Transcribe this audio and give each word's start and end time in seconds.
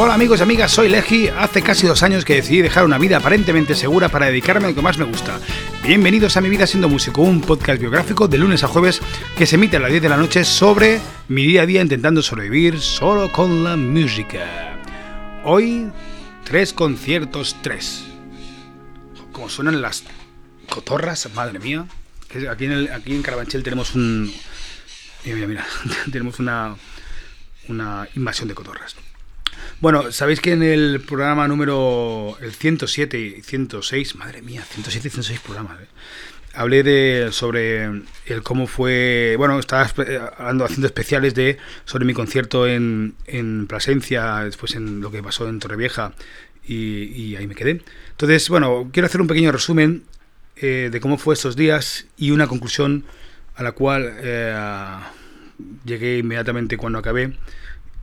Hola 0.00 0.14
amigos 0.14 0.38
y 0.38 0.42
amigas, 0.44 0.70
soy 0.70 0.88
Legi. 0.88 1.26
Hace 1.26 1.60
casi 1.60 1.84
dos 1.84 2.04
años 2.04 2.24
que 2.24 2.36
decidí 2.36 2.62
dejar 2.62 2.84
una 2.84 2.98
vida 2.98 3.16
aparentemente 3.16 3.74
segura 3.74 4.08
para 4.08 4.26
dedicarme 4.26 4.66
a 4.66 4.68
lo 4.68 4.76
que 4.76 4.80
más 4.80 4.96
me 4.96 5.04
gusta. 5.04 5.40
Bienvenidos 5.82 6.36
a 6.36 6.40
Mi 6.40 6.48
Vida 6.48 6.68
Siendo 6.68 6.88
Músico, 6.88 7.22
un 7.22 7.40
podcast 7.40 7.80
biográfico 7.80 8.28
de 8.28 8.38
lunes 8.38 8.62
a 8.62 8.68
jueves 8.68 9.00
que 9.36 9.44
se 9.44 9.56
emite 9.56 9.76
a 9.76 9.80
las 9.80 9.90
10 9.90 10.00
de 10.00 10.08
la 10.08 10.16
noche 10.16 10.44
sobre 10.44 11.00
mi 11.26 11.44
día 11.44 11.62
a 11.62 11.66
día 11.66 11.82
intentando 11.82 12.22
sobrevivir 12.22 12.80
solo 12.80 13.32
con 13.32 13.64
la 13.64 13.74
música. 13.74 14.78
Hoy, 15.42 15.90
tres 16.44 16.72
conciertos, 16.72 17.56
tres. 17.60 18.04
Como 19.32 19.48
suenan 19.48 19.82
las 19.82 20.04
cotorras, 20.68 21.28
madre 21.34 21.58
mía. 21.58 21.86
Aquí 22.48 22.66
en, 22.66 22.88
en 23.04 23.22
Carabanchel 23.22 23.64
tenemos 23.64 23.96
un... 23.96 24.32
Mira, 25.24 25.34
mira, 25.34 25.48
mira. 25.48 25.66
tenemos 26.12 26.38
una, 26.38 26.76
una 27.66 28.08
invasión 28.14 28.46
de 28.46 28.54
cotorras. 28.54 28.94
Bueno, 29.80 30.10
sabéis 30.10 30.40
que 30.40 30.52
en 30.52 30.64
el 30.64 31.00
programa 31.00 31.46
número 31.46 32.36
el 32.40 32.52
107 32.52 33.16
y 33.16 33.42
106, 33.42 34.16
madre 34.16 34.42
mía, 34.42 34.64
107 34.68 35.06
y 35.06 35.10
106 35.10 35.38
programas, 35.38 35.80
¿eh? 35.80 35.86
hablé 36.52 36.82
de 36.82 37.28
sobre 37.30 37.84
el 38.26 38.42
cómo 38.42 38.66
fue, 38.66 39.36
bueno, 39.38 39.56
estaba 39.60 39.88
hablando, 40.36 40.64
haciendo 40.64 40.88
especiales 40.88 41.36
de 41.36 41.58
sobre 41.84 42.04
mi 42.04 42.12
concierto 42.12 42.66
en, 42.66 43.14
en 43.26 43.68
Plasencia, 43.68 44.38
después 44.38 44.74
en 44.74 45.00
lo 45.00 45.12
que 45.12 45.22
pasó 45.22 45.48
en 45.48 45.60
Torrevieja 45.60 46.12
y, 46.66 47.36
ahí 47.36 47.46
me 47.46 47.54
quedé. 47.54 47.80
Entonces, 48.10 48.48
bueno, 48.48 48.90
quiero 48.92 49.06
hacer 49.06 49.20
un 49.20 49.28
pequeño 49.28 49.52
resumen 49.52 50.02
eh, 50.56 50.88
de 50.90 51.00
cómo 51.00 51.18
fue 51.18 51.34
estos 51.34 51.54
días 51.54 52.06
y 52.16 52.32
una 52.32 52.48
conclusión 52.48 53.04
a 53.54 53.62
la 53.62 53.70
cual 53.72 54.12
eh, 54.18 54.98
llegué 55.84 56.18
inmediatamente 56.18 56.76
cuando 56.76 56.98
acabé, 56.98 57.34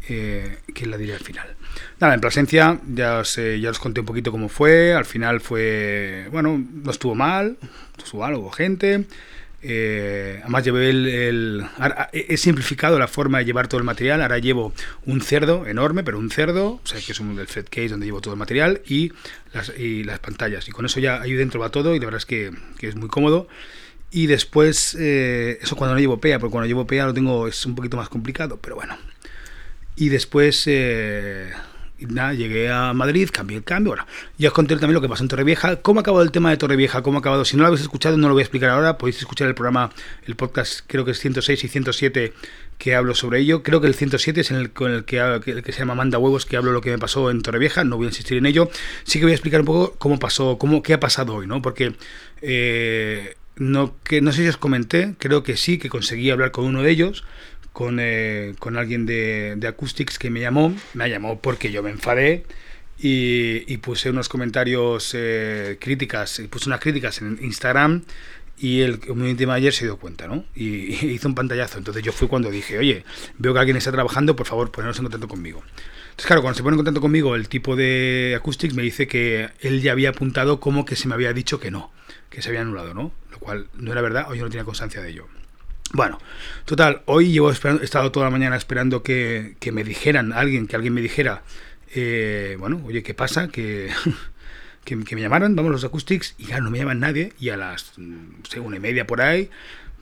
eh, 0.08 0.60
que 0.74 0.86
la 0.86 0.98
diré 0.98 1.14
al 1.14 1.20
final. 1.20 1.56
Nada, 2.00 2.14
en 2.14 2.22
Plasencia 2.22 2.80
ya 2.94 3.20
os, 3.20 3.36
ya 3.36 3.70
os 3.70 3.80
conté 3.80 4.02
un 4.02 4.06
poquito 4.06 4.32
cómo 4.32 4.50
fue, 4.50 4.94
al 4.94 5.06
final 5.06 5.40
fue, 5.40 6.28
bueno, 6.32 6.62
no 6.84 6.92
estuvo 6.92 7.16
mal, 7.16 7.58
estuvo 7.98 8.22
mal, 8.22 8.36
hubo 8.36 8.52
gente, 8.52 9.06
eh, 9.68 10.42
además 10.44 10.64
llevé 10.64 10.90
el, 10.92 11.66
He 12.14 12.38
simplificado 12.38 13.00
la 13.00 13.08
forma 13.08 13.40
de 13.40 13.46
llevar 13.46 13.68
todo 13.68 13.80
el 13.80 13.84
material. 13.84 14.22
Ahora 14.22 14.38
llevo 14.38 14.74
un 15.08 15.22
cerdo 15.22 15.66
enorme, 15.66 16.04
pero 16.04 16.20
un 16.20 16.30
cerdo, 16.30 16.74
o 16.74 16.82
sea, 16.84 17.02
que 17.02 17.14
es 17.14 17.20
un 17.20 17.36
del 17.36 17.48
Fred 17.48 17.66
Case 17.72 17.90
donde 17.90 18.06
llevo 18.06 18.22
todo 18.22 18.36
el 18.36 18.40
material 18.40 18.82
y 18.86 19.12
las, 19.54 19.74
y 19.76 20.04
las 20.04 20.20
pantallas. 20.20 20.68
Y 20.68 20.72
con 20.72 20.86
eso 20.86 21.00
ya 21.00 21.20
ahí 21.20 21.34
dentro 21.34 21.60
va 21.60 21.70
todo 21.70 21.96
y 21.96 22.00
la 22.00 22.06
verdad 22.06 22.20
es 22.20 22.28
que, 22.28 22.52
que 22.78 22.88
es 22.90 22.96
muy 22.96 23.10
cómodo. 23.10 23.48
Y 24.12 24.28
después, 24.28 24.96
eh, 25.00 25.58
eso 25.62 25.76
cuando 25.76 25.96
no 25.96 26.00
llevo 26.00 26.20
PEA, 26.22 26.38
porque 26.38 26.52
cuando 26.52 26.68
llevo 26.68 26.86
PEA 26.86 27.08
lo 27.08 27.14
tengo, 27.16 27.48
es 27.48 27.66
un 27.66 27.74
poquito 27.74 27.98
más 27.98 28.08
complicado, 28.08 28.60
pero 28.62 28.76
bueno. 28.76 28.96
Y 29.96 30.10
después... 30.10 30.64
Eh, 30.68 31.52
y 31.98 32.06
nada, 32.08 32.34
llegué 32.34 32.70
a 32.70 32.94
Madrid, 32.94 33.30
cambié 33.32 33.58
el 33.58 33.64
cambio. 33.64 33.92
Bueno, 33.92 34.06
ya 34.38 34.50
os 34.50 34.54
conté 34.54 34.76
también 34.76 34.96
lo 34.96 35.02
que 35.02 35.08
pasó 35.08 35.24
en 35.24 35.30
Torrevieja. 35.30 35.78
¿Cómo 35.78 36.00
ha 36.00 36.02
acabado 36.02 36.24
el 36.24 36.32
tema 36.32 36.50
de 36.50 36.58
Torrevieja? 36.58 37.02
¿Cómo 37.02 37.18
ha 37.18 37.20
acabado? 37.20 37.46
Si 37.46 37.56
no 37.56 37.64
lo 37.64 37.68
habéis 37.68 37.82
escuchado, 37.82 38.18
no 38.18 38.28
lo 38.28 38.34
voy 38.34 38.42
a 38.42 38.44
explicar 38.44 38.70
ahora. 38.70 38.98
Podéis 38.98 39.20
escuchar 39.20 39.48
el 39.48 39.56
programa, 39.56 39.92
el 40.26 40.36
podcast, 40.36 40.82
creo 40.88 41.06
que 41.06 41.12
es 41.12 41.20
106 41.20 41.64
y 41.64 41.68
107, 41.68 42.34
que 42.78 42.96
hablo 42.96 43.16
sobre 43.16 43.40
ello. 43.40 43.64
Creo 43.64 43.80
que 43.80 43.88
el 43.88 43.96
107 43.96 44.42
es 44.42 44.52
en 44.52 44.58
el, 44.58 44.72
con 44.72 44.92
el 44.92 45.06
que, 45.06 45.20
el 45.20 45.64
que 45.64 45.72
se 45.72 45.80
llama 45.80 45.96
Manda 45.96 46.18
Huevos, 46.18 46.46
que 46.46 46.58
hablo 46.58 46.74
lo 46.74 46.82
que 46.82 46.92
me 46.92 46.98
pasó 46.98 47.32
en 47.32 47.42
Torrevieja. 47.42 47.84
No 47.84 47.96
voy 47.98 48.08
a 48.08 48.10
insistir 48.10 48.38
en 48.38 48.46
ello. 48.46 48.70
Sí 49.04 49.20
que 49.20 49.26
voy 49.26 49.32
a 49.32 49.36
explicar 49.36 49.62
un 49.62 49.66
poco 49.66 49.96
cómo 49.98 50.20
pasó, 50.20 50.58
cómo, 50.58 50.84
qué 50.84 50.94
ha 50.94 51.00
pasado 51.00 51.36
hoy, 51.36 51.48
¿no? 51.48 51.62
Porque. 51.62 51.94
Eh, 52.42 53.36
no, 53.58 53.96
que, 54.04 54.22
no 54.22 54.32
sé 54.32 54.44
si 54.44 54.50
os 54.50 54.58
comenté, 54.58 55.16
creo 55.18 55.44
que 55.44 55.56
sí, 55.56 55.78
que 55.78 55.90
conseguí 55.90 56.30
hablar 56.30 56.52
con 56.52 56.66
uno 56.66 56.82
de 56.82 56.92
ellos, 56.92 57.24
con, 57.76 57.98
eh, 58.00 58.56
con 58.58 58.78
alguien 58.78 59.06
de, 59.06 59.56
de, 59.58 59.68
Acoustics 59.68 60.18
que 60.18 60.30
me 60.30 60.40
llamó, 60.40 60.74
me 60.94 61.10
llamó 61.10 61.42
porque 61.42 61.74
yo 61.74 61.84
me 61.84 61.90
enfadé 61.90 62.46
y, 62.98 63.76
puse 63.80 64.10
unos 64.10 64.30
comentarios 64.30 65.12
eh, 65.14 65.76
críticas, 65.82 66.42
puse 66.50 66.70
unas 66.70 66.80
críticas 66.80 67.22
en 67.22 67.38
Instagram 67.42 68.04
y 68.58 68.80
el 68.80 69.02
community 69.02 69.46
manager 69.46 69.74
se 69.74 69.84
dio 69.84 69.98
cuenta, 69.98 70.26
¿no? 70.26 70.46
Y, 70.56 70.94
hizo 71.06 71.28
un 71.28 71.36
pantallazo. 71.36 71.78
Entonces 71.78 72.02
yo 72.02 72.14
fui 72.14 72.30
cuando 72.30 72.50
dije, 72.50 72.78
oye, 72.78 73.04
veo 73.40 73.54
que 73.54 73.60
alguien 73.60 73.76
está 73.76 73.92
trabajando, 73.92 74.38
por 74.38 74.48
favor, 74.48 74.72
ponernos 74.72 74.98
en 75.00 75.04
contacto 75.04 75.28
conmigo. 75.28 75.62
Entonces, 76.12 76.28
claro, 76.28 76.44
cuando 76.44 76.56
se 76.56 76.64
pone 76.64 76.76
en 76.76 76.78
contacto 76.78 77.02
conmigo 77.02 77.36
el 77.36 77.50
tipo 77.50 77.76
de 77.76 78.36
Acoustics 78.38 78.74
me 78.74 78.84
dice 78.84 79.06
que 79.06 79.50
él 79.60 79.82
ya 79.82 79.92
había 79.92 80.12
apuntado 80.12 80.62
como 80.62 80.86
que 80.86 80.96
se 80.96 81.10
me 81.10 81.14
había 81.14 81.34
dicho 81.34 81.60
que 81.60 81.72
no, 81.72 81.92
que 82.30 82.42
se 82.42 82.48
había 82.48 82.62
anulado, 82.62 82.94
¿no? 82.94 83.12
Lo 83.32 83.40
cual 83.40 83.68
no 83.74 83.92
era 83.92 84.00
verdad 84.00 84.32
o 84.32 84.36
no 84.36 84.50
tenía 84.50 84.64
constancia 84.64 85.02
de 85.02 85.10
ello. 85.10 85.28
Bueno, 85.96 86.20
total, 86.66 87.04
hoy 87.06 87.32
llevo 87.32 87.50
esperando, 87.50 87.82
he 87.82 87.86
estado 87.86 88.12
toda 88.12 88.26
la 88.26 88.30
mañana 88.30 88.58
esperando 88.58 89.02
que, 89.02 89.56
que 89.62 89.72
me 89.72 89.86
dijeran, 89.86 90.34
alguien, 90.34 90.68
que 90.68 90.76
alguien 90.76 90.94
me 90.94 91.00
dijera, 91.00 91.44
eh, 91.96 92.58
bueno, 92.60 92.82
oye, 92.86 93.02
¿qué 93.02 93.14
pasa? 93.14 93.48
Que, 93.48 93.90
que, 94.84 94.98
me 94.98 95.22
llamaran, 95.22 95.56
vamos 95.56 95.72
los 95.72 95.86
acoustics, 95.86 96.36
y 96.38 96.48
ya 96.48 96.60
no 96.60 96.70
me 96.70 96.80
llaman 96.80 97.00
nadie, 97.00 97.32
y 97.40 97.48
a 97.48 97.56
las 97.56 97.94
sé, 98.44 98.60
una 98.60 98.76
y 98.76 98.82
media 98.82 99.08
por 99.08 99.22
ahí, 99.22 99.50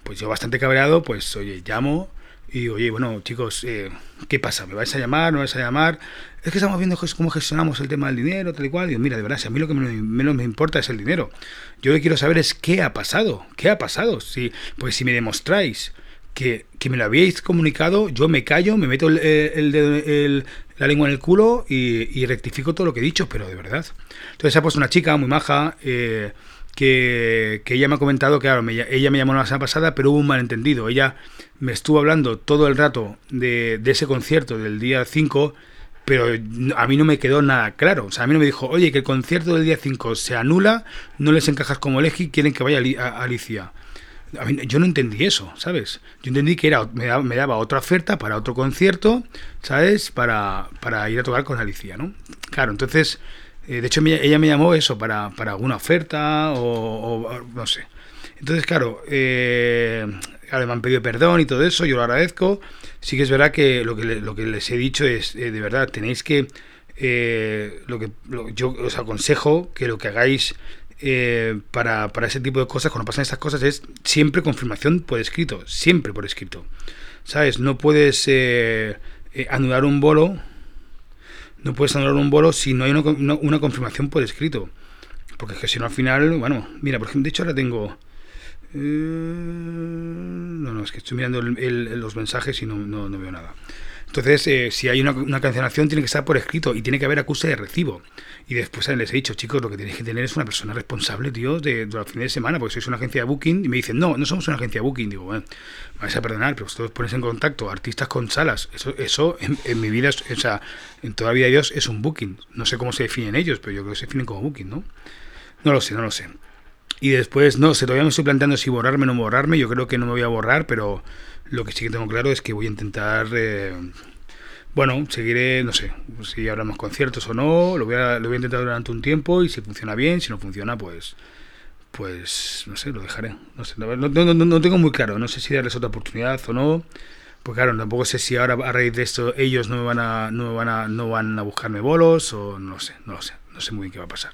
pues 0.01 0.17
yo 0.19 0.27
bastante 0.27 0.57
cabreado, 0.57 1.03
pues 1.03 1.35
oye, 1.35 1.61
llamo, 1.63 2.09
y 2.53 2.69
oye, 2.69 2.91
bueno, 2.91 3.19
chicos, 3.21 3.63
eh, 3.63 3.89
¿qué 4.29 4.39
pasa? 4.39 4.67
¿Me 4.67 4.75
vais 4.75 4.93
a 4.95 4.99
llamar? 4.99 5.33
¿No 5.33 5.39
vais 5.39 5.55
a 5.55 5.59
llamar? 5.59 5.97
Es 6.43 6.51
que 6.51 6.59
estamos 6.59 6.77
viendo 6.77 6.95
cómo 7.17 7.31
gestionamos 7.31 7.79
el 7.79 7.87
tema 7.87 8.07
del 8.07 8.17
dinero, 8.17 8.53
tal 8.53 8.65
y 8.65 8.69
cual. 8.69 8.89
Digo, 8.89 8.99
mira, 8.99 9.17
de 9.17 9.23
verdad, 9.23 9.39
si 9.39 9.47
a 9.47 9.49
mí 9.49 9.59
lo 9.59 9.67
que 9.67 9.73
menos 9.73 10.35
me 10.35 10.43
importa 10.43 10.77
es 10.77 10.87
el 10.89 10.97
dinero. 10.97 11.31
Yo 11.81 11.91
lo 11.91 11.97
que 11.97 12.01
quiero 12.01 12.15
saber 12.15 12.37
es 12.37 12.53
qué 12.53 12.83
ha 12.83 12.93
pasado. 12.93 13.43
¿Qué 13.55 13.71
ha 13.71 13.79
pasado? 13.79 14.21
Si, 14.21 14.51
pues 14.77 14.95
si 14.95 15.03
me 15.03 15.13
demostráis 15.13 15.93
que, 16.35 16.67
que 16.77 16.91
me 16.91 16.97
lo 16.97 17.05
habíais 17.05 17.41
comunicado, 17.41 18.09
yo 18.09 18.27
me 18.27 18.43
callo, 18.43 18.77
me 18.77 18.85
meto 18.85 19.07
el, 19.09 20.45
la 20.77 20.87
lengua 20.87 21.07
en 21.07 21.13
el 21.13 21.19
culo 21.19 21.65
y, 21.67 22.19
y, 22.19 22.27
rectifico 22.27 22.75
todo 22.75 22.85
lo 22.85 22.93
que 22.93 22.99
he 22.99 23.03
dicho, 23.03 23.27
pero 23.27 23.47
de 23.47 23.55
verdad. 23.55 23.85
Entonces 24.33 24.55
ha 24.55 24.61
puesto 24.61 24.77
una 24.77 24.89
chica 24.89 25.17
muy 25.17 25.27
maja. 25.27 25.75
Eh, 25.81 26.33
que, 26.75 27.61
ella 27.65 27.87
me 27.87 27.95
ha 27.95 27.97
comentado 27.97 28.39
que, 28.39 28.47
claro, 28.47 28.67
ella 28.67 29.11
me 29.11 29.17
llamó 29.17 29.33
la 29.33 29.45
semana 29.45 29.59
pasada, 29.59 29.95
pero 29.95 30.11
hubo 30.11 30.19
un 30.19 30.27
malentendido. 30.27 30.89
Ella 30.89 31.15
me 31.59 31.71
estuvo 31.71 31.99
hablando 31.99 32.37
todo 32.39 32.67
el 32.67 32.77
rato 32.77 33.17
de, 33.29 33.79
ese 33.85 34.07
concierto 34.07 34.57
del 34.57 34.79
día 34.79 35.05
5, 35.05 35.53
pero 36.05 36.25
a 36.75 36.87
mí 36.87 36.97
no 36.97 37.05
me 37.05 37.19
quedó 37.19 37.41
nada 37.41 37.71
claro. 37.71 38.05
O 38.07 38.11
sea, 38.11 38.23
a 38.23 38.27
mí 38.27 38.33
no 38.33 38.39
me 38.39 38.45
dijo, 38.45 38.67
oye, 38.67 38.91
que 38.91 38.99
el 38.99 39.03
concierto 39.03 39.55
del 39.55 39.65
día 39.65 39.77
5 39.77 40.15
se 40.15 40.35
anula, 40.35 40.85
no 41.17 41.31
les 41.31 41.47
encajas 41.47 41.77
como 41.77 42.01
Legi, 42.01 42.29
quieren 42.29 42.53
que 42.53 42.63
vaya 42.63 42.81
a 42.99 43.23
Alicia. 43.23 43.71
Yo 44.65 44.79
no 44.79 44.87
entendí 44.87 45.25
eso, 45.25 45.53
¿sabes? 45.57 46.01
Yo 46.23 46.29
entendí 46.29 46.55
que 46.55 46.65
era 46.65 46.89
me 46.91 47.05
daba, 47.05 47.21
me 47.21 47.35
daba 47.35 47.57
otra 47.57 47.77
oferta 47.77 48.17
para 48.17 48.35
otro 48.35 48.55
concierto, 48.55 49.23
¿sabes? 49.61 50.09
Para, 50.09 50.69
para 50.79 51.07
ir 51.11 51.19
a 51.19 51.23
tocar 51.23 51.43
con 51.43 51.59
Alicia, 51.59 51.97
¿no? 51.97 52.13
Claro, 52.49 52.71
entonces 52.71 53.19
eh, 53.67 53.79
de 53.79 53.87
hecho, 53.87 54.01
ella 54.05 54.39
me 54.39 54.47
llamó 54.47 54.73
eso 54.73 54.97
para, 54.97 55.29
para 55.31 55.51
alguna 55.51 55.77
oferta 55.77 56.53
o, 56.53 57.41
no 57.53 57.65
sé. 57.65 57.85
Entonces, 58.39 58.65
claro, 58.65 59.01
eh, 59.07 60.05
me 60.51 60.71
han 60.71 60.81
pedido 60.81 61.01
perdón 61.01 61.39
y 61.39 61.45
todo 61.45 61.63
eso, 61.65 61.85
yo 61.85 61.95
lo 61.95 62.03
agradezco. 62.03 62.59
Sí 62.99 63.15
que 63.15 63.23
es 63.23 63.29
verdad 63.29 63.51
que 63.51 63.85
lo 63.85 63.95
que, 63.95 64.03
lo 64.03 64.35
que 64.35 64.45
les 64.45 64.69
he 64.69 64.77
dicho 64.77 65.05
es, 65.05 65.35
eh, 65.35 65.51
de 65.51 65.61
verdad, 65.61 65.89
tenéis 65.89 66.23
que, 66.23 66.47
lo 67.87 67.99
que 67.99 68.11
yo 68.53 68.69
os 68.69 68.97
aconsejo 68.97 69.73
que 69.73 69.87
lo 69.87 69.97
que 69.97 70.09
hagáis 70.09 70.55
para, 71.71 72.09
para 72.09 72.27
ese 72.27 72.39
tipo 72.39 72.59
de 72.59 72.67
cosas, 72.67 72.91
cuando 72.91 73.05
pasan 73.05 73.23
estas 73.23 73.39
cosas, 73.39 73.63
es 73.63 73.83
siempre 74.03 74.41
confirmación 74.41 75.01
por 75.01 75.19
escrito, 75.19 75.63
siempre 75.65 76.13
por 76.13 76.25
escrito. 76.25 76.65
¿Sabes? 77.23 77.59
No 77.59 77.77
puedes 77.77 78.29
anular 79.49 79.85
un 79.85 80.01
bolo 80.01 80.39
no 81.63 81.73
puedes 81.73 81.95
anular 81.95 82.13
un 82.15 82.29
bolo 82.29 82.51
si 82.53 82.73
no 82.73 82.83
hay 82.83 82.91
una, 82.91 83.59
confirmación 83.59 84.09
por 84.09 84.23
escrito. 84.23 84.69
Porque 85.37 85.55
es 85.55 85.61
que 85.61 85.67
si 85.67 85.79
no 85.79 85.85
al 85.85 85.91
final, 85.91 86.37
bueno, 86.37 86.67
mira, 86.81 86.99
por 86.99 87.07
ejemplo, 87.07 87.23
de 87.23 87.29
hecho 87.29 87.43
ahora 87.43 87.55
tengo... 87.55 87.97
Eh, 88.73 88.77
no, 88.77 90.73
no, 90.73 90.83
es 90.83 90.91
que 90.91 90.97
estoy 90.99 91.17
mirando 91.17 91.41
los 91.41 92.15
mensajes 92.15 92.61
y 92.61 92.65
no, 92.65 92.75
no, 92.75 93.09
no 93.09 93.19
veo 93.19 93.31
nada. 93.31 93.53
Entonces, 94.15 94.45
eh, 94.45 94.69
si 94.69 94.89
hay 94.89 95.01
una, 95.01 95.41
cancelación, 95.41 95.87
tiene 95.87 96.03
que 96.03 96.05
estar 96.05 96.23
por 96.23 96.37
escrito 96.37 96.75
y 96.75 96.83
tiene 96.83 96.99
que 96.99 97.05
haber 97.05 97.17
acuse 97.17 97.47
de 97.47 97.55
recibo. 97.55 98.03
Y 98.47 98.53
después 98.53 98.87
les 98.89 99.09
he 99.09 99.15
dicho, 99.15 99.33
chicos, 99.33 99.59
lo 99.59 99.71
que 99.71 99.77
tenéis 99.77 99.97
que 99.97 100.03
tener 100.03 100.23
es 100.23 100.35
una 100.35 100.45
persona 100.45 100.71
responsable, 100.71 101.31
tío, 101.31 101.59
de, 101.59 101.87
de 101.87 101.97
los 101.97 102.05
fines 102.05 102.25
de 102.25 102.29
semana, 102.29 102.59
porque 102.59 102.73
sois 102.73 102.85
una 102.85 102.97
agencia 102.97 103.21
de 103.21 103.25
booking. 103.25 103.65
Y 103.65 103.69
me 103.69 103.77
dicen, 103.77 103.97
no, 103.97 104.15
no 104.15 104.23
somos 104.27 104.47
una 104.47 104.57
agencia 104.57 104.81
de 104.81 104.83
booking. 104.83 105.09
Digo, 105.09 105.23
bueno, 105.23 105.43
me 105.95 106.01
vais 106.01 106.15
a 106.15 106.21
perdonar, 106.21 106.53
pero 106.53 106.65
vosotros 106.65 106.91
ponéis 106.91 107.13
en 107.13 107.21
contacto 107.21 107.71
artistas 107.71 108.07
con 108.07 108.29
salas. 108.29 108.69
Eso, 108.71 108.93
eso 108.99 109.35
en, 109.39 109.81
mi 109.81 109.89
vida, 109.89 110.09
o 110.09 110.35
sea, 110.35 110.61
en 111.01 111.15
toda 111.15 111.31
vida 111.31 111.45
de 111.45 111.51
Dios 111.53 111.73
es 111.75 111.87
un 111.87 112.03
booking. 112.03 112.37
No 112.53 112.67
sé 112.67 112.77
cómo 112.77 112.93
se 112.93 113.01
definen 113.01 113.35
ellos, 113.35 113.57
pero 113.57 113.71
yo 113.71 113.81
creo 113.81 113.93
que 113.93 113.99
se 113.99 114.05
definen 114.05 114.27
como 114.27 114.41
booking, 114.41 114.69
¿no? 114.69 114.83
No 115.63 115.73
lo 115.73 115.81
sé, 115.81 115.95
no 115.95 116.03
lo 116.03 116.11
sé. 116.11 116.29
Y 116.99 117.09
después, 117.09 117.57
no 117.57 117.73
sé, 117.73 117.87
todavía 117.87 118.03
me 118.03 118.09
estoy 118.09 118.25
planteando 118.25 118.57
si 118.57 118.69
borrarme 118.69 119.05
o 119.05 119.07
no 119.07 119.15
borrarme. 119.15 119.57
Yo 119.57 119.67
creo 119.69 119.87
que 119.87 119.97
no 119.97 120.05
me 120.05 120.11
voy 120.11 120.21
a 120.21 120.27
borrar, 120.27 120.67
pero 120.67 121.03
lo 121.53 121.65
que 121.65 121.71
sí 121.71 121.85
que 121.85 121.91
tengo 121.91 122.07
claro 122.07 122.31
es 122.31 122.41
que 122.41 122.53
voy 122.53 122.65
a 122.65 122.69
intentar, 122.69 123.27
eh, 123.33 123.73
bueno, 124.75 125.05
seguiré, 125.09 125.63
no 125.63 125.71
sé, 125.71 125.91
si 126.23 126.47
habrá 126.49 126.63
más 126.63 126.77
conciertos 126.77 127.27
o 127.27 127.33
no, 127.33 127.77
lo 127.77 127.85
voy, 127.85 127.95
a, 127.95 128.19
lo 128.19 128.27
voy 128.27 128.35
a 128.35 128.37
intentar 128.37 128.61
durante 128.61 128.91
un 128.91 129.01
tiempo 129.01 129.43
y 129.43 129.49
si 129.49 129.61
funciona 129.61 129.93
bien, 129.93 130.19
si 130.19 130.29
no 130.29 130.39
funciona, 130.39 130.77
pues, 130.77 131.15
pues, 131.91 132.63
no 132.65 132.75
sé, 132.75 132.91
lo 132.91 133.01
dejaré. 133.01 133.35
No, 133.55 133.65
sé, 133.65 133.75
no, 133.77 133.95
no, 133.95 134.33
no 134.33 134.61
tengo 134.61 134.77
muy 134.79 134.91
claro, 134.91 135.19
no 135.19 135.27
sé 135.27 135.39
si 135.41 135.53
darles 135.53 135.75
otra 135.75 135.89
oportunidad 135.89 136.41
o 136.47 136.53
no, 136.53 136.83
Pues 137.43 137.55
claro, 137.55 137.77
tampoco 137.77 138.05
sé 138.05 138.19
si 138.19 138.35
ahora 138.35 138.55
a 138.55 138.71
raíz 138.71 138.93
de 138.93 139.03
esto 139.03 139.35
ellos 139.37 139.69
no 139.69 139.85
van 139.85 139.99
a, 139.99 140.31
no 140.31 140.55
van 140.55 140.69
a, 140.69 140.87
no 140.87 141.09
van 141.09 141.37
a 141.37 141.43
buscarme 141.43 141.79
bolos 141.81 142.33
o 142.33 142.57
no 142.57 142.71
lo 142.71 142.79
sé, 142.79 142.95
no 143.05 143.13
lo 143.13 143.21
sé, 143.21 143.33
no 143.53 143.61
sé 143.61 143.73
muy 143.73 143.85
bien 143.85 143.91
qué 143.93 143.99
va 143.99 144.05
a 144.05 144.07
pasar. 144.07 144.33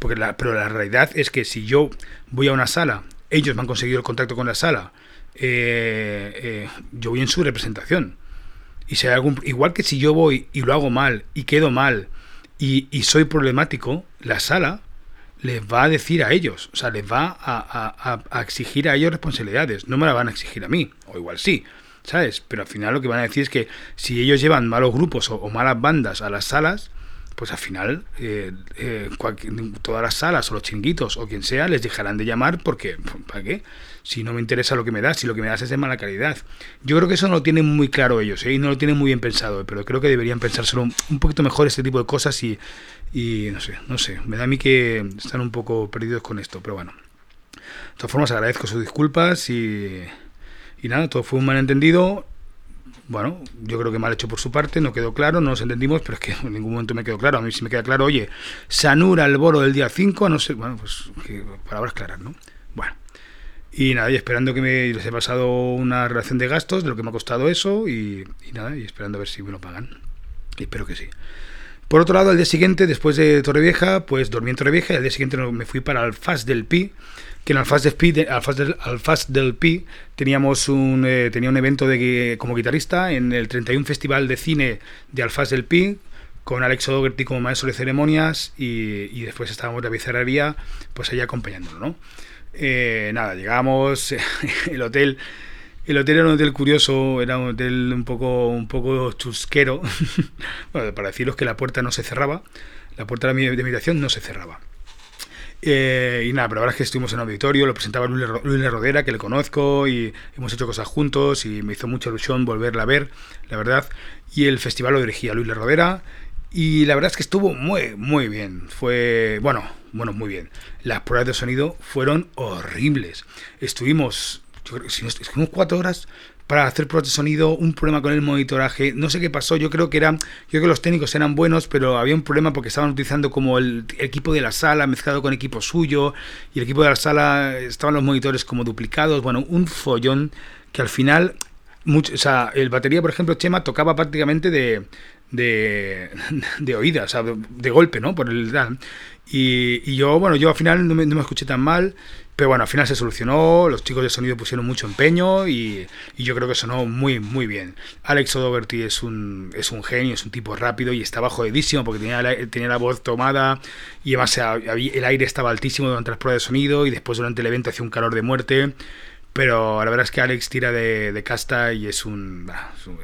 Porque 0.00 0.16
la, 0.16 0.36
pero 0.36 0.54
la 0.54 0.68
realidad 0.68 1.10
es 1.14 1.30
que 1.30 1.44
si 1.44 1.64
yo 1.66 1.90
voy 2.30 2.48
a 2.48 2.52
una 2.52 2.66
sala, 2.66 3.02
ellos 3.30 3.54
me 3.54 3.60
han 3.60 3.66
conseguido 3.68 3.98
el 3.98 4.04
contacto 4.04 4.34
con 4.34 4.46
la 4.46 4.54
sala, 4.54 4.92
eh, 5.34 6.32
eh, 6.34 6.68
yo 6.92 7.10
voy 7.10 7.20
en 7.20 7.28
su 7.28 7.44
representación. 7.44 8.16
Y 8.90 8.96
si 8.96 9.06
hay 9.06 9.14
algún, 9.14 9.40
igual 9.44 9.72
que 9.72 9.84
si 9.84 9.98
yo 9.98 10.12
voy 10.12 10.48
y 10.52 10.62
lo 10.62 10.72
hago 10.72 10.90
mal 10.90 11.24
y 11.32 11.44
quedo 11.44 11.70
mal 11.70 12.08
y, 12.58 12.88
soy 13.04 13.24
problemático, 13.24 14.04
la 14.18 14.40
sala 14.40 14.80
les 15.40 15.62
va 15.62 15.84
a 15.84 15.88
decir 15.88 16.24
a 16.24 16.32
ellos, 16.32 16.68
o 16.72 16.76
sea, 16.76 16.90
les 16.90 17.10
va 17.10 17.38
a, 17.40 18.42
exigir 18.42 18.88
a 18.88 18.96
ellos 18.96 19.12
responsabilidades, 19.12 19.86
no 19.86 19.96
me 19.96 20.06
la 20.06 20.12
van 20.12 20.26
a 20.26 20.32
exigir 20.32 20.64
a 20.64 20.68
mí, 20.68 20.90
o 21.06 21.16
igual 21.16 21.38
sí, 21.38 21.64
¿sabes? 22.02 22.42
Pero 22.46 22.62
al 22.62 22.68
final 22.68 22.92
lo 22.92 23.00
que 23.00 23.06
van 23.06 23.20
a 23.20 23.22
decir 23.22 23.44
es 23.44 23.48
que 23.48 23.68
si 23.94 24.20
ellos 24.20 24.40
llevan 24.40 24.68
malos 24.68 24.92
grupos 24.92 25.30
o, 25.30 25.48
malas 25.48 25.80
bandas 25.80 26.20
a 26.20 26.28
las 26.28 26.46
salas, 26.46 26.90
pues 27.34 27.52
al 27.52 27.58
final 27.58 28.04
eh, 28.18 28.52
eh, 28.76 29.10
todas 29.82 30.02
las 30.02 30.14
salas 30.14 30.50
o 30.50 30.54
los 30.54 30.62
chinguitos 30.62 31.16
o 31.16 31.26
quien 31.26 31.42
sea 31.42 31.68
les 31.68 31.82
dejarán 31.82 32.16
de 32.16 32.24
llamar 32.24 32.62
porque, 32.62 32.96
¿para 33.26 33.42
qué? 33.42 33.62
Si 34.02 34.22
no 34.22 34.32
me 34.32 34.40
interesa 34.40 34.76
lo 34.76 34.84
que 34.84 34.92
me 34.92 35.00
das, 35.00 35.18
si 35.18 35.26
lo 35.26 35.34
que 35.34 35.40
me 35.40 35.48
das 35.48 35.62
es 35.62 35.70
de 35.70 35.76
mala 35.76 35.96
calidad. 35.96 36.36
Yo 36.82 36.96
creo 36.96 37.08
que 37.08 37.14
eso 37.14 37.28
no 37.28 37.34
lo 37.34 37.42
tienen 37.42 37.64
muy 37.64 37.88
claro 37.88 38.20
ellos 38.20 38.44
¿eh? 38.44 38.52
y 38.52 38.58
no 38.58 38.68
lo 38.68 38.78
tienen 38.78 38.96
muy 38.96 39.06
bien 39.06 39.20
pensado, 39.20 39.64
pero 39.64 39.84
creo 39.84 40.00
que 40.00 40.08
deberían 40.08 40.40
pensárselo 40.40 40.82
un 40.82 41.18
poquito 41.18 41.42
mejor 41.42 41.66
este 41.66 41.82
tipo 41.82 41.98
de 41.98 42.06
cosas 42.06 42.42
y, 42.42 42.58
y 43.12 43.48
no 43.52 43.60
sé, 43.60 43.78
no 43.88 43.98
sé, 43.98 44.20
me 44.26 44.36
da 44.36 44.44
a 44.44 44.46
mí 44.46 44.58
que 44.58 45.06
están 45.16 45.40
un 45.40 45.50
poco 45.50 45.90
perdidos 45.90 46.22
con 46.22 46.38
esto, 46.38 46.60
pero 46.60 46.74
bueno. 46.74 46.92
De 47.52 47.96
todas 47.96 48.12
formas, 48.12 48.30
agradezco 48.30 48.66
sus 48.66 48.80
disculpas 48.80 49.50
y, 49.50 50.02
y 50.82 50.88
nada, 50.88 51.08
todo 51.08 51.22
fue 51.22 51.38
un 51.38 51.44
malentendido. 51.44 52.26
Bueno, 53.10 53.42
yo 53.64 53.76
creo 53.76 53.90
que 53.90 53.98
mal 53.98 54.12
hecho 54.12 54.28
por 54.28 54.38
su 54.38 54.52
parte, 54.52 54.80
no 54.80 54.92
quedó 54.92 55.12
claro, 55.12 55.40
no 55.40 55.50
nos 55.50 55.60
entendimos, 55.60 56.00
pero 56.00 56.14
es 56.14 56.20
que 56.20 56.32
en 56.46 56.52
ningún 56.52 56.74
momento 56.74 56.94
me 56.94 57.02
quedó 57.02 57.18
claro. 57.18 57.38
A 57.38 57.42
mí 57.42 57.50
sí 57.50 57.64
me 57.64 57.68
queda 57.68 57.82
claro, 57.82 58.04
oye, 58.04 58.28
Sanura 58.68 59.24
al 59.24 59.36
boro 59.36 59.60
del 59.60 59.72
día 59.72 59.88
5, 59.88 60.28
no 60.28 60.38
sé, 60.38 60.54
bueno, 60.54 60.76
pues 60.76 61.10
palabras 61.68 61.92
claras, 61.92 62.20
¿no? 62.20 62.36
Bueno, 62.76 62.94
y 63.72 63.94
nada, 63.94 64.12
y 64.12 64.14
esperando 64.14 64.54
que 64.54 64.62
me 64.62 64.92
les 64.92 65.04
he 65.04 65.10
pasado 65.10 65.50
una 65.72 66.06
relación 66.06 66.38
de 66.38 66.46
gastos 66.46 66.84
de 66.84 66.88
lo 66.88 66.94
que 66.94 67.02
me 67.02 67.08
ha 67.08 67.12
costado 67.12 67.48
eso 67.48 67.88
y, 67.88 68.28
y 68.48 68.52
nada, 68.52 68.76
y 68.76 68.84
esperando 68.84 69.18
a 69.18 69.20
ver 69.20 69.28
si 69.28 69.42
me 69.42 69.50
lo 69.50 69.60
pagan. 69.60 69.98
Y 70.56 70.62
espero 70.62 70.86
que 70.86 70.94
sí. 70.94 71.08
Por 71.88 72.00
otro 72.00 72.14
lado, 72.14 72.30
al 72.30 72.36
día 72.36 72.46
siguiente, 72.46 72.86
después 72.86 73.16
de 73.16 73.42
Torrevieja, 73.42 74.06
pues 74.06 74.30
dormí 74.30 74.50
en 74.50 74.56
Torrevieja 74.56 74.94
y 74.94 74.98
al 74.98 75.02
día 75.02 75.10
siguiente 75.10 75.36
me 75.36 75.66
fui 75.66 75.80
para 75.80 76.02
Alfaz 76.04 76.46
del 76.46 76.64
Pi, 76.64 76.92
que 77.44 77.52
en 77.52 77.58
Alfaz 77.58 77.82
del 77.82 77.94
Pi, 77.94 78.14
Alfaz 78.28 79.26
del, 79.28 79.54
Pi 79.54 79.86
teníamos 80.16 80.68
un, 80.68 81.04
eh, 81.06 81.30
tenía 81.30 81.48
un 81.48 81.56
evento 81.56 81.86
de, 81.86 82.36
como 82.38 82.54
guitarrista 82.54 83.12
en 83.12 83.32
el 83.32 83.48
31 83.48 83.86
Festival 83.86 84.28
de 84.28 84.36
Cine 84.36 84.78
de 85.12 85.22
Alfaz 85.22 85.50
del 85.50 85.64
Pi, 85.64 85.98
con 86.44 86.62
Alex 86.62 86.88
O'Dougherty 86.88 87.24
como 87.24 87.40
maestro 87.40 87.66
de 87.66 87.72
ceremonias 87.72 88.52
y, 88.56 89.22
después 89.22 89.50
estábamos 89.50 89.82
de 89.82 89.90
la 89.90 90.56
pues 90.94 91.12
allá 91.12 91.24
acompañándolo, 91.24 91.78
¿no? 91.78 91.94
Eh, 92.52 93.10
nada, 93.14 93.34
llegamos, 93.34 94.14
el 94.70 94.82
hotel 94.82 95.18
el 95.86 95.98
hotel 95.98 96.18
era 96.18 96.26
un 96.26 96.34
hotel 96.34 96.52
curioso, 96.52 97.20
era 97.20 97.38
un 97.38 97.48
hotel 97.48 97.92
un 97.92 98.04
poco, 98.04 98.48
un 98.48 98.68
poco 98.68 99.12
chusquero. 99.12 99.82
bueno, 100.72 100.94
para 100.94 101.08
deciros 101.08 101.36
que 101.36 101.44
la 101.44 101.56
puerta 101.56 101.82
no 101.82 101.90
se 101.90 102.02
cerraba, 102.02 102.42
la 102.96 103.06
puerta 103.06 103.28
de 103.28 103.34
mi, 103.34 103.46
habitación 103.46 104.00
no 104.00 104.08
se 104.08 104.20
cerraba. 104.20 104.60
Eh, 105.62 106.26
y 106.28 106.32
nada, 106.32 106.48
pero 106.48 106.60
ahora 106.60 106.70
es 106.70 106.76
que 106.76 106.82
estuvimos 106.82 107.12
en 107.12 107.20
auditorio, 107.20 107.66
lo 107.66 107.74
presentaba 107.74 108.06
Luis, 108.06 108.26
Luis 108.44 108.70
Rodera, 108.70 109.04
que 109.04 109.12
le 109.12 109.18
conozco, 109.18 109.86
y 109.86 110.12
hemos 110.36 110.52
hecho 110.52 110.66
cosas 110.66 110.86
juntos, 110.86 111.44
y 111.44 111.62
me 111.62 111.74
hizo 111.74 111.86
mucha 111.86 112.08
ilusión 112.08 112.44
volverla 112.44 112.82
a 112.82 112.86
ver, 112.86 113.10
la 113.48 113.56
verdad. 113.56 113.88
Y 114.34 114.46
el 114.46 114.58
festival 114.58 114.94
lo 114.94 115.00
dirigía 115.00 115.34
Luis 115.34 115.48
Rodera, 115.48 116.02
y 116.50 116.86
la 116.86 116.94
verdad 116.94 117.10
es 117.10 117.16
que 117.16 117.22
estuvo 117.22 117.54
muy, 117.54 117.94
muy 117.96 118.28
bien. 118.28 118.68
Fue, 118.68 119.38
bueno, 119.42 119.62
bueno, 119.92 120.12
muy 120.12 120.28
bien. 120.28 120.50
Las 120.82 121.02
pruebas 121.02 121.26
de 121.26 121.34
sonido 121.34 121.76
fueron 121.80 122.28
horribles. 122.34 123.24
Estuvimos 123.60 124.42
yo 124.64 124.78
creo 124.78 124.90
si 124.90 125.04
unos 125.04 125.48
cuatro 125.50 125.78
horas 125.78 126.06
para 126.50 126.66
hacer 126.66 126.88
pruebas 126.88 127.06
de 127.06 127.14
sonido, 127.14 127.56
un 127.56 127.74
problema 127.74 128.02
con 128.02 128.12
el 128.12 128.22
monitoraje, 128.22 128.92
no 128.92 129.08
sé 129.08 129.20
qué 129.20 129.30
pasó, 129.30 129.54
yo 129.56 129.70
creo 129.70 129.88
que 129.88 129.98
eran, 129.98 130.18
yo 130.18 130.48
creo 130.48 130.62
que 130.62 130.66
los 130.66 130.82
técnicos 130.82 131.14
eran 131.14 131.36
buenos, 131.36 131.68
pero 131.68 131.96
había 131.96 132.12
un 132.12 132.22
problema 132.22 132.52
porque 132.52 132.70
estaban 132.70 132.90
utilizando 132.90 133.30
como 133.30 133.56
el, 133.58 133.84
equipo 133.98 134.34
de 134.34 134.40
la 134.40 134.50
sala 134.50 134.88
mezclado 134.88 135.22
con 135.22 135.32
equipo 135.32 135.60
suyo, 135.60 136.12
y 136.52 136.58
el 136.58 136.64
equipo 136.64 136.82
de 136.82 136.90
la 136.90 136.96
sala 136.96 137.56
estaban 137.56 137.94
los 137.94 138.02
monitores 138.02 138.44
como 138.44 138.64
duplicados, 138.64 139.22
bueno, 139.22 139.44
un 139.48 139.68
follón 139.68 140.32
que 140.72 140.82
al 140.82 140.88
final, 140.88 141.36
mucho, 141.84 142.14
o 142.14 142.18
sea, 142.18 142.50
el 142.52 142.68
batería, 142.68 143.00
por 143.00 143.10
ejemplo, 143.10 143.36
Chema 143.36 143.62
tocaba 143.62 143.94
prácticamente 143.94 144.50
de, 144.50 144.86
de, 145.30 146.10
de 146.58 146.74
oída, 146.74 147.04
o 147.04 147.08
sea, 147.08 147.22
de, 147.22 147.70
golpe, 147.70 148.00
¿no? 148.00 148.16
Por 148.16 148.28
el 148.28 148.52
y, 149.30 149.88
y, 149.88 149.94
yo, 149.94 150.18
bueno, 150.18 150.34
yo 150.34 150.48
al 150.48 150.56
final 150.56 150.88
no 150.88 150.96
me, 150.96 151.06
no 151.06 151.14
me 151.14 151.20
escuché 151.20 151.46
tan 151.46 151.60
mal 151.60 151.94
pero 152.40 152.48
bueno, 152.48 152.64
al 152.64 152.68
final 152.68 152.86
se 152.86 152.96
solucionó, 152.96 153.68
los 153.68 153.84
chicos 153.84 154.02
de 154.02 154.08
sonido 154.08 154.34
pusieron 154.34 154.64
mucho 154.64 154.86
empeño 154.86 155.46
y, 155.46 155.86
yo 156.16 156.34
creo 156.34 156.48
que 156.48 156.54
sonó 156.54 156.86
muy, 156.86 157.20
muy 157.20 157.46
bien. 157.46 157.74
Alex 158.02 158.34
O'Dougherty 158.34 158.80
es 158.80 159.02
un, 159.02 159.50
es 159.54 159.72
un 159.72 159.84
genio, 159.84 160.14
es 160.14 160.24
un 160.24 160.30
tipo 160.30 160.56
rápido 160.56 160.94
y 160.94 161.02
estaba 161.02 161.28
jodidísimo 161.28 161.84
porque 161.84 161.98
tenía 161.98 162.22
la, 162.22 162.34
tenía 162.46 162.68
la 162.68 162.78
voz 162.78 163.02
tomada 163.02 163.60
y 164.04 164.14
además 164.14 164.38
el 164.38 165.04
aire 165.04 165.26
estaba 165.26 165.50
altísimo 165.50 165.88
durante 165.88 166.12
las 166.12 166.18
pruebas 166.18 166.42
de 166.42 166.46
sonido 166.46 166.86
y 166.86 166.90
después 166.90 167.18
durante 167.18 167.42
el 167.42 167.46
evento 167.46 167.68
hacía 167.68 167.82
un 167.82 167.90
calor 167.90 168.14
de 168.14 168.22
muerte. 168.22 168.72
Pero 169.34 169.84
la 169.84 169.90
verdad 169.90 170.04
es 170.04 170.10
que 170.10 170.22
Alex 170.22 170.48
tira 170.48 170.72
de, 170.72 171.22
casta 171.22 171.74
y 171.74 171.88
es 171.88 172.06
un, 172.06 172.50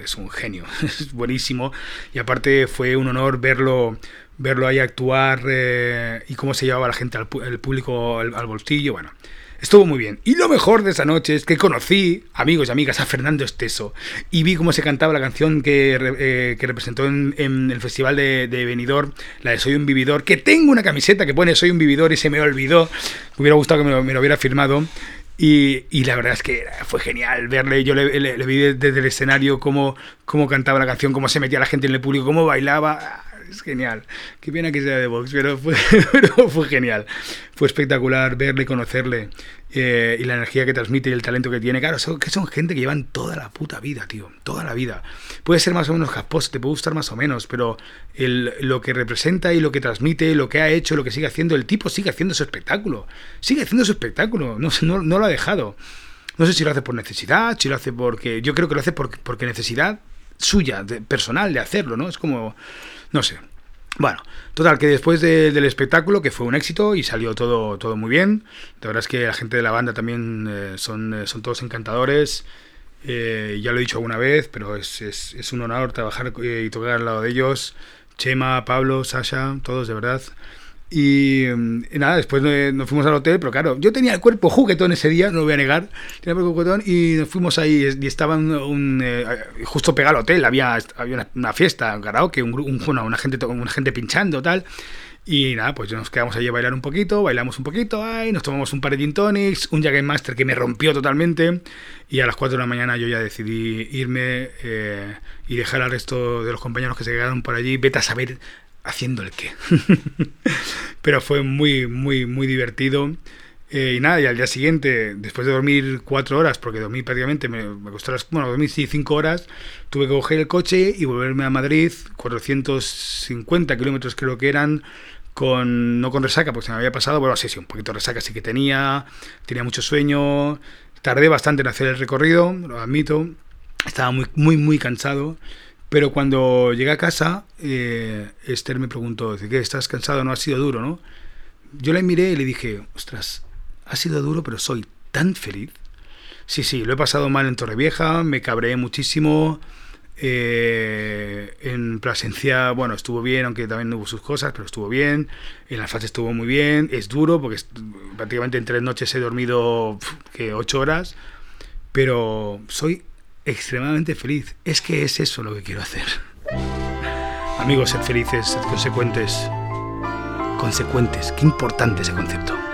es 0.02 0.14
un 0.14 0.30
genio, 0.30 0.64
es 0.82 1.12
buenísimo. 1.12 1.72
Y 2.14 2.20
aparte 2.20 2.68
fue 2.68 2.96
un 2.96 3.06
honor 3.08 3.38
verlo 3.38 3.98
verlo 4.38 4.66
ahí 4.66 4.78
actuar 4.78 5.42
eh, 5.48 6.22
y 6.28 6.34
cómo 6.34 6.54
se 6.54 6.66
llevaba 6.66 6.88
la 6.88 6.94
gente, 6.94 7.18
al, 7.18 7.26
público 7.26 8.20
al, 8.20 8.46
bolsillo, 8.46 8.94
bueno. 8.94 9.10
Estuvo 9.58 9.86
muy 9.86 9.98
bien. 9.98 10.20
Y 10.22 10.34
lo 10.34 10.50
mejor 10.50 10.82
de 10.82 10.90
esa 10.90 11.06
noche 11.06 11.34
es 11.34 11.46
que 11.46 11.56
conocí, 11.56 12.24
amigos 12.34 12.68
y 12.68 12.72
amigas, 12.72 13.00
a 13.00 13.06
Fernando 13.06 13.42
Esteso. 13.42 13.94
Y 14.30 14.42
vi 14.42 14.54
cómo 14.54 14.70
se 14.74 14.82
cantaba 14.82 15.14
la 15.14 15.20
canción 15.20 15.62
que, 15.62 15.96
eh, 16.18 16.56
que 16.60 16.66
representó 16.66 17.06
en, 17.06 17.70
el 17.70 17.80
festival 17.80 18.16
de, 18.16 18.48
de 18.48 18.66
Benidorm, 18.66 19.12
la 19.40 19.52
de 19.52 19.58
Soy 19.58 19.74
un 19.74 19.86
Vividor, 19.86 20.24
que 20.24 20.36
tengo 20.36 20.70
una 20.70 20.82
camiseta 20.82 21.24
que 21.24 21.32
pone 21.32 21.54
Soy 21.54 21.70
un 21.70 21.78
Vividor 21.78 22.12
y 22.12 22.18
se 22.18 22.28
me 22.28 22.38
olvidó. 22.38 22.90
Me 23.38 23.44
hubiera 23.44 23.54
gustado 23.54 23.82
que 23.82 23.88
me 23.88 24.12
lo, 24.12 24.20
hubiera 24.20 24.36
firmado. 24.36 24.84
Y, 25.38 25.84
y, 25.90 26.04
la 26.04 26.16
verdad 26.16 26.34
es 26.34 26.42
que 26.42 26.64
fue 26.84 27.00
genial 27.00 27.48
verle. 27.48 27.82
Yo 27.82 27.94
le, 27.94 28.20
le, 28.20 28.46
vi 28.46 28.74
desde 28.74 29.00
el 29.00 29.06
escenario 29.06 29.58
cómo, 29.58 29.96
cómo 30.26 30.48
cantaba 30.48 30.78
la 30.78 30.86
canción, 30.86 31.14
cómo 31.14 31.28
se 31.28 31.40
metía 31.40 31.58
la 31.58 31.66
gente 31.66 31.86
en 31.86 31.94
el 31.94 32.00
público, 32.00 32.26
cómo 32.26 32.44
bailaba 32.44 33.24
es 33.50 33.62
genial. 33.62 34.02
Qué 34.40 34.52
pena 34.52 34.72
que 34.72 34.82
sea 34.82 34.98
de 34.98 35.06
Vox, 35.06 35.30
pero 35.32 35.58
fue, 35.58 35.74
pero 36.12 36.48
fue 36.48 36.68
genial. 36.68 37.06
Fue 37.54 37.66
espectacular 37.66 38.36
verle, 38.36 38.66
conocerle 38.66 39.30
eh, 39.70 40.16
y 40.18 40.24
la 40.24 40.34
energía 40.34 40.64
que 40.64 40.74
transmite 40.74 41.10
y 41.10 41.12
el 41.12 41.22
talento 41.22 41.50
que 41.50 41.60
tiene. 41.60 41.80
Claro, 41.80 41.98
son, 41.98 42.18
que 42.18 42.30
son 42.30 42.46
gente 42.46 42.74
que 42.74 42.80
llevan 42.80 43.04
toda 43.04 43.36
la 43.36 43.50
puta 43.50 43.80
vida, 43.80 44.06
tío. 44.06 44.30
Toda 44.42 44.64
la 44.64 44.74
vida. 44.74 45.02
Puede 45.44 45.60
ser 45.60 45.74
más 45.74 45.88
o 45.88 45.92
menos 45.92 46.10
jasposo, 46.10 46.50
te 46.50 46.60
puede 46.60 46.72
gustar 46.72 46.94
más 46.94 47.10
o 47.12 47.16
menos, 47.16 47.46
pero 47.46 47.76
el, 48.14 48.54
lo 48.60 48.80
que 48.80 48.92
representa 48.92 49.52
y 49.52 49.60
lo 49.60 49.72
que 49.72 49.80
transmite, 49.80 50.34
lo 50.34 50.48
que 50.48 50.60
ha 50.60 50.68
hecho, 50.68 50.96
lo 50.96 51.04
que 51.04 51.10
sigue 51.10 51.26
haciendo, 51.26 51.56
el 51.56 51.66
tipo 51.66 51.88
sigue 51.88 52.10
haciendo 52.10 52.34
su 52.34 52.42
espectáculo. 52.42 53.06
Sigue 53.40 53.62
haciendo 53.62 53.84
su 53.84 53.92
espectáculo. 53.92 54.58
No, 54.58 54.70
no, 54.82 55.02
no 55.02 55.18
lo 55.18 55.24
ha 55.24 55.28
dejado. 55.28 55.76
No 56.38 56.44
sé 56.44 56.52
si 56.52 56.64
lo 56.64 56.70
hace 56.70 56.82
por 56.82 56.94
necesidad, 56.94 57.58
si 57.58 57.68
lo 57.68 57.76
hace 57.76 57.92
porque. 57.92 58.42
Yo 58.42 58.54
creo 58.54 58.68
que 58.68 58.74
lo 58.74 58.80
hace 58.80 58.92
porque, 58.92 59.18
porque 59.22 59.46
necesidad 59.46 60.00
suya, 60.38 60.82
de, 60.82 61.00
personal, 61.00 61.52
de 61.52 61.60
hacerlo, 61.60 61.96
¿no? 61.96 62.08
Es 62.08 62.18
como. 62.18 62.54
No 63.16 63.22
sé. 63.22 63.38
Bueno, 63.96 64.22
total, 64.52 64.76
que 64.76 64.86
después 64.88 65.22
del 65.22 65.64
espectáculo, 65.64 66.20
que 66.20 66.30
fue 66.30 66.46
un 66.46 66.54
éxito 66.54 66.94
y 66.94 67.02
salió 67.02 67.34
todo, 67.34 67.78
todo 67.78 67.96
muy 67.96 68.10
bien, 68.10 68.44
la 68.82 68.88
verdad 68.88 68.98
es 68.98 69.08
que 69.08 69.20
la 69.24 69.32
gente 69.32 69.56
de 69.56 69.62
la 69.62 69.70
banda 69.70 69.94
también 69.94 70.46
eh, 70.50 70.74
son, 70.76 71.14
eh, 71.14 71.26
son 71.26 71.40
todos 71.40 71.62
encantadores, 71.62 72.44
eh, 73.04 73.58
ya 73.62 73.72
lo 73.72 73.78
he 73.78 73.80
dicho 73.80 73.96
alguna 73.96 74.18
vez, 74.18 74.48
pero 74.48 74.76
es, 74.76 75.00
es, 75.00 75.32
es 75.32 75.54
un 75.54 75.62
honor 75.62 75.94
trabajar 75.94 76.30
y 76.42 76.68
tocar 76.68 76.90
al 76.90 77.06
lado 77.06 77.22
de 77.22 77.30
ellos, 77.30 77.74
Chema, 78.18 78.66
Pablo, 78.66 79.02
Sasha, 79.02 79.60
todos 79.62 79.88
de 79.88 79.94
verdad. 79.94 80.20
Y, 80.88 81.46
nada, 81.92 82.16
después 82.16 82.42
nos 82.72 82.88
fuimos 82.88 83.06
al 83.06 83.14
hotel, 83.14 83.40
pero 83.40 83.50
claro, 83.50 83.76
yo 83.80 83.92
tenía 83.92 84.14
el 84.14 84.20
cuerpo 84.20 84.48
juguetón 84.48 84.92
ese 84.92 85.08
día, 85.08 85.30
no 85.30 85.38
lo 85.38 85.44
voy 85.44 85.54
a 85.54 85.56
negar, 85.56 85.88
tenía 86.20 86.32
el 86.32 86.34
cuerpo 86.34 86.52
juguetón 86.52 86.82
y 86.86 87.16
nos 87.18 87.28
fuimos 87.28 87.58
ahí 87.58 87.88
y 88.00 88.06
estaba 88.06 88.36
un, 88.36 89.00
eh, 89.02 89.24
justo 89.64 89.96
pegado 89.96 90.16
al 90.18 90.22
hotel, 90.22 90.44
había, 90.44 90.78
había 90.96 91.28
una, 91.34 91.52
fiesta, 91.52 91.96
un 91.96 92.02
karaoke, 92.02 92.40
un, 92.42 92.54
un, 92.54 92.80
una, 92.88 93.18
gente, 93.18 93.44
una 93.46 93.70
gente 93.70 93.92
pinchando 93.92 94.40
tal. 94.42 94.64
Y 95.28 95.56
nada, 95.56 95.74
pues 95.74 95.90
nos 95.90 96.08
quedamos 96.08 96.36
allí 96.36 96.46
a 96.46 96.52
bailar 96.52 96.72
un 96.72 96.80
poquito, 96.80 97.24
bailamos 97.24 97.58
un 97.58 97.64
poquito, 97.64 98.04
ay, 98.04 98.30
nos 98.30 98.44
tomamos 98.44 98.72
un 98.72 98.80
par 98.80 98.92
de 98.92 98.98
gin 98.98 99.12
tonics, 99.12 99.66
un 99.72 99.82
Jack 99.82 100.00
Master 100.04 100.36
que 100.36 100.44
me 100.44 100.54
rompió 100.54 100.92
totalmente. 100.94 101.62
Y 102.08 102.20
a 102.20 102.26
las 102.26 102.36
4 102.36 102.56
de 102.56 102.62
la 102.62 102.66
mañana 102.66 102.96
yo 102.96 103.08
ya 103.08 103.18
decidí 103.18 103.88
irme 103.90 104.50
eh, 104.62 105.16
y 105.48 105.56
dejar 105.56 105.82
al 105.82 105.90
resto 105.90 106.44
de 106.44 106.52
los 106.52 106.60
compañeros 106.60 106.96
que 106.96 107.02
se 107.02 107.10
quedaron 107.10 107.42
por 107.42 107.56
allí. 107.56 107.76
Vete 107.76 107.98
a 107.98 108.02
saber 108.02 108.38
haciendo 108.86 109.22
el 109.22 109.30
qué. 109.30 109.52
Pero 111.02 111.20
fue 111.20 111.42
muy, 111.42 111.86
muy, 111.86 112.24
muy 112.26 112.46
divertido. 112.46 113.12
Eh, 113.68 113.94
y 113.96 114.00
nada, 114.00 114.20
y 114.20 114.26
al 114.26 114.36
día 114.36 114.46
siguiente, 114.46 115.16
después 115.16 115.46
de 115.46 115.52
dormir 115.52 116.02
cuatro 116.04 116.38
horas, 116.38 116.56
porque 116.56 116.78
dormí 116.78 117.02
prácticamente, 117.02 117.48
me, 117.48 117.64
me 117.64 117.90
costó 117.90 118.12
las, 118.12 118.28
bueno, 118.30 118.48
dormí 118.48 118.68
sí, 118.68 118.86
cinco 118.86 119.14
horas, 119.14 119.48
tuve 119.90 120.06
que 120.06 120.12
coger 120.12 120.38
el 120.38 120.46
coche 120.46 120.94
y 120.96 121.04
volverme 121.04 121.44
a 121.44 121.50
Madrid, 121.50 121.92
450 122.16 123.76
kilómetros 123.76 124.14
creo 124.14 124.38
que 124.38 124.48
eran, 124.48 124.84
con, 125.34 126.00
no 126.00 126.12
con 126.12 126.22
resaca, 126.22 126.52
porque 126.52 126.66
se 126.66 126.72
me 126.72 126.78
había 126.78 126.92
pasado, 126.92 127.18
bueno, 127.18 127.34
sí, 127.34 127.48
sí, 127.48 127.58
un 127.58 127.66
poquito 127.66 127.92
de 127.92 127.96
resaca 127.96 128.20
sí 128.20 128.32
que 128.32 128.40
tenía, 128.40 129.04
tenía 129.46 129.64
mucho 129.64 129.82
sueño, 129.82 130.60
tardé 131.02 131.28
bastante 131.28 131.62
en 131.62 131.68
hacer 131.68 131.88
el 131.88 131.98
recorrido, 131.98 132.52
lo 132.52 132.80
admito, 132.80 133.28
estaba 133.84 134.12
muy, 134.12 134.26
muy, 134.36 134.56
muy 134.56 134.78
cansado, 134.78 135.36
pero 135.88 136.12
cuando 136.12 136.72
llegué 136.72 136.90
a 136.90 136.96
casa, 136.96 137.44
eh, 137.60 138.30
Esther 138.46 138.78
me 138.78 138.88
preguntó, 138.88 139.36
¿qué? 139.36 139.58
¿Estás 139.58 139.88
cansado? 139.88 140.24
No 140.24 140.32
ha 140.32 140.36
sido 140.36 140.58
duro, 140.58 140.80
¿no? 140.80 140.98
Yo 141.72 141.92
la 141.92 142.02
miré 142.02 142.32
y 142.32 142.36
le 142.36 142.44
dije, 142.44 142.82
ostras, 142.94 143.44
ha 143.84 143.96
sido 143.96 144.22
duro, 144.22 144.42
pero 144.42 144.58
soy 144.58 144.84
tan 145.12 145.34
feliz. 145.34 145.70
Sí, 146.46 146.62
sí, 146.62 146.84
lo 146.84 146.94
he 146.94 146.96
pasado 146.96 147.28
mal 147.28 147.46
en 147.46 147.56
Torrevieja, 147.56 148.22
me 148.22 148.40
cabreé 148.40 148.76
muchísimo, 148.76 149.60
eh, 150.18 151.56
en 151.60 152.00
Plasencia, 152.00 152.70
bueno, 152.70 152.94
estuvo 152.94 153.20
bien, 153.20 153.44
aunque 153.44 153.68
también 153.68 153.92
hubo 153.92 154.06
sus 154.06 154.20
cosas, 154.22 154.52
pero 154.52 154.64
estuvo 154.64 154.88
bien. 154.88 155.28
En 155.68 155.78
la 155.78 155.88
fase 155.88 156.06
estuvo 156.06 156.32
muy 156.32 156.46
bien. 156.46 156.88
Es 156.92 157.08
duro 157.08 157.40
porque 157.40 157.60
prácticamente 158.16 158.58
en 158.58 158.64
tres 158.64 158.82
noches 158.82 159.14
he 159.14 159.20
dormido 159.20 159.98
que 160.32 160.54
ocho 160.54 160.80
horas, 160.80 161.16
pero 161.92 162.60
soy 162.68 163.02
extremadamente 163.46 164.14
feliz. 164.14 164.56
Es 164.64 164.82
que 164.82 165.02
es 165.04 165.20
eso 165.20 165.42
lo 165.42 165.54
que 165.54 165.62
quiero 165.62 165.80
hacer. 165.80 166.04
Amigos, 167.58 167.90
sed 167.90 168.02
felices, 168.02 168.46
sed 168.48 168.60
consecuentes. 168.62 169.50
Consecuentes, 170.58 171.32
qué 171.32 171.44
importante 171.44 172.02
ese 172.02 172.12
concepto. 172.12 172.65